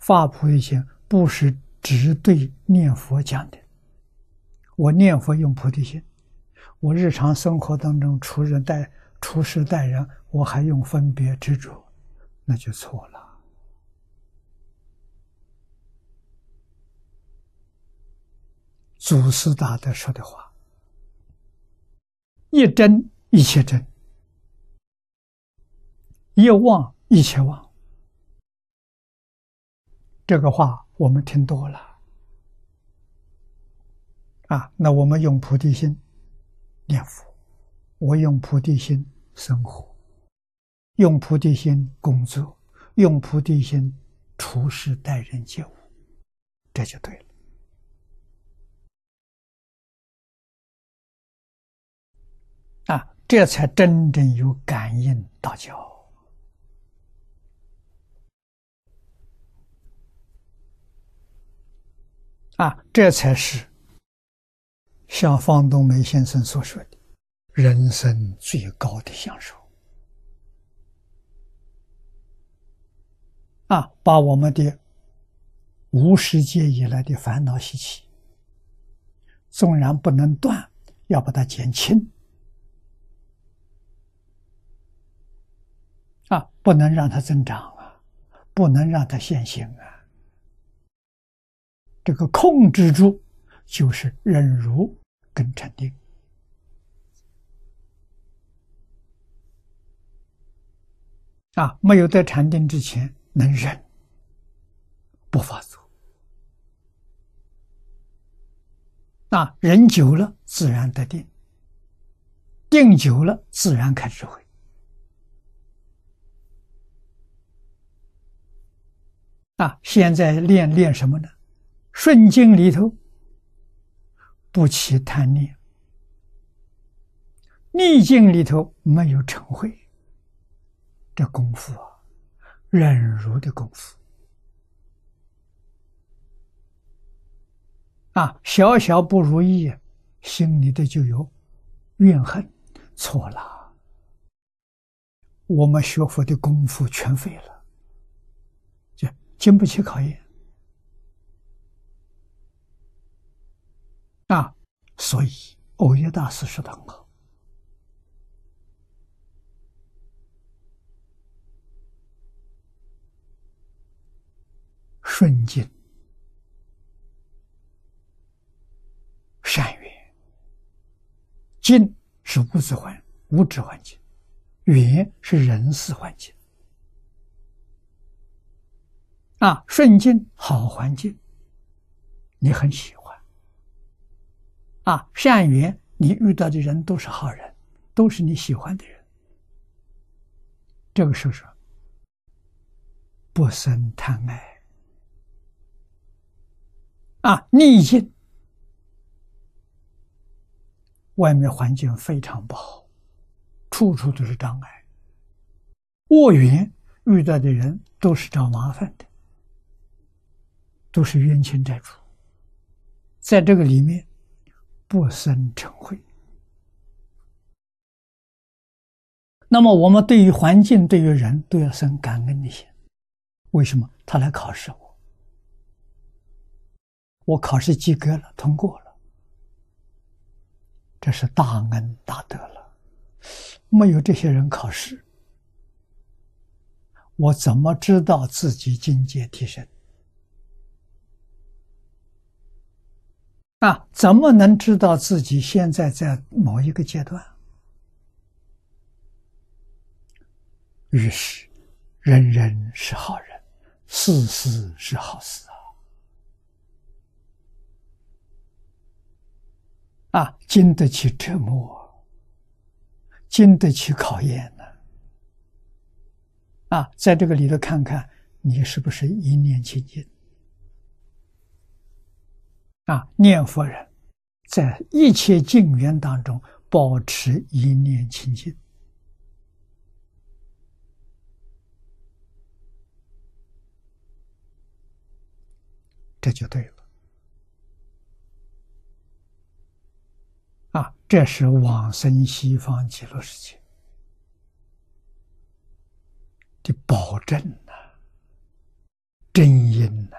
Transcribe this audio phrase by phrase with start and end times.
[0.00, 3.58] 发菩提心不是只对念佛讲的。
[4.74, 6.02] 我念佛用菩提心，
[6.80, 8.90] 我日常生活当中处人待
[9.20, 11.84] 处事待人，我还用分别执着，
[12.44, 13.20] 那就错了。
[18.96, 20.52] 祖师大德说的话
[22.50, 23.86] ：“一真一切真，
[26.34, 27.68] 一妄一切妄。”
[30.30, 31.80] 这个话我们听多了
[34.46, 36.00] 啊，那我们用菩提心
[36.86, 37.26] 念佛，
[37.98, 39.92] 我用菩提心生活，
[40.98, 42.56] 用菩提心工作，
[42.94, 43.92] 用菩提心
[44.38, 45.72] 处事待人接物，
[46.72, 47.12] 这就对
[52.86, 55.90] 了啊，这才真正有感应道教。
[62.60, 63.66] 啊，这才是
[65.08, 66.98] 像方东梅先生所说的，
[67.54, 69.56] 人生最高的享受。
[73.68, 74.78] 啊，把我们的
[75.88, 78.02] 无世界以来的烦恼习气，
[79.48, 80.70] 纵然不能断，
[81.06, 82.10] 要把它减轻。
[86.28, 87.98] 啊，不能让它增长啊，
[88.52, 89.99] 不能让它现行啊。
[92.02, 93.20] 这个控制住，
[93.66, 94.98] 就是忍辱
[95.32, 95.92] 跟禅定
[101.54, 101.78] 啊！
[101.82, 103.84] 没有在禅定之前能忍，
[105.30, 105.78] 不发作
[109.28, 109.54] 啊！
[109.60, 111.22] 忍久了，自然得定；
[112.70, 114.44] 定久了，自然开智慧
[119.56, 119.78] 啊！
[119.82, 121.28] 现在练练什么呢？
[121.92, 122.96] 顺境里头
[124.50, 125.56] 不起贪念，
[127.72, 129.88] 逆境里头没有成慧，
[131.14, 132.00] 这功夫啊，
[132.70, 133.96] 忍辱的功夫。
[138.12, 139.72] 啊，小小不如意，
[140.22, 141.30] 心里头就有
[141.98, 142.50] 怨恨，
[142.96, 143.72] 错了，
[145.46, 147.64] 我们学佛的功夫全废了，
[148.96, 149.08] 就
[149.38, 150.20] 经不起考验。
[154.30, 154.54] 啊，
[154.96, 155.28] 所以
[155.78, 157.08] 欧耶大师说的很好
[165.02, 165.68] ：“顺境
[169.42, 169.92] 善缘，
[171.60, 173.98] 境是物质环物质环境，
[174.62, 176.32] 缘是人事环境。
[179.38, 181.18] 啊，顺境好环境，
[182.38, 182.99] 你很喜欢。”
[184.84, 187.54] 啊，善缘，你遇到的人都是好人，
[187.94, 188.98] 都是你喜欢的人。
[190.94, 191.48] 这个时候说，
[193.32, 194.62] 不生贪爱。
[197.20, 198.10] 啊，逆境，
[201.16, 202.86] 外面环境非常不好，
[203.70, 204.84] 处处都是障碍。
[206.08, 206.72] 恶缘
[207.04, 209.04] 遇到的人都是找麻烦的，
[210.90, 211.92] 都是冤亲债主，
[213.20, 214.09] 在这个里面。
[214.90, 216.02] 不生成慧。
[219.46, 222.66] 那么，我们对于环境、对于人都要生感恩的心。
[223.52, 223.88] 为什么？
[224.04, 224.98] 他来考试我，
[227.24, 228.96] 我考试及格了，通过了，
[231.00, 232.72] 这是大恩大德了。
[233.68, 235.04] 没有这些人考试，
[237.14, 239.64] 我怎么知道自己境界提升？
[243.60, 247.22] 啊，怎么能知道自己现在在某一个阶段？
[250.90, 251.46] 于是，
[252.00, 253.40] 人人是好人，
[253.86, 255.46] 事事是好事
[260.10, 260.22] 啊！
[260.22, 262.04] 啊，经得起折磨，
[263.28, 264.64] 经得起考验呢。
[266.70, 268.08] 啊，在这个里头看看，
[268.40, 270.04] 你是不是一念清净？
[272.90, 273.88] 啊，念佛人，
[274.48, 278.52] 在一切境缘当中保持一念清净，
[286.20, 286.74] 这就对了。
[290.72, 293.56] 啊，这是往生西方极乐世界
[296.64, 297.72] 的保证呐，
[299.32, 300.16] 真因呐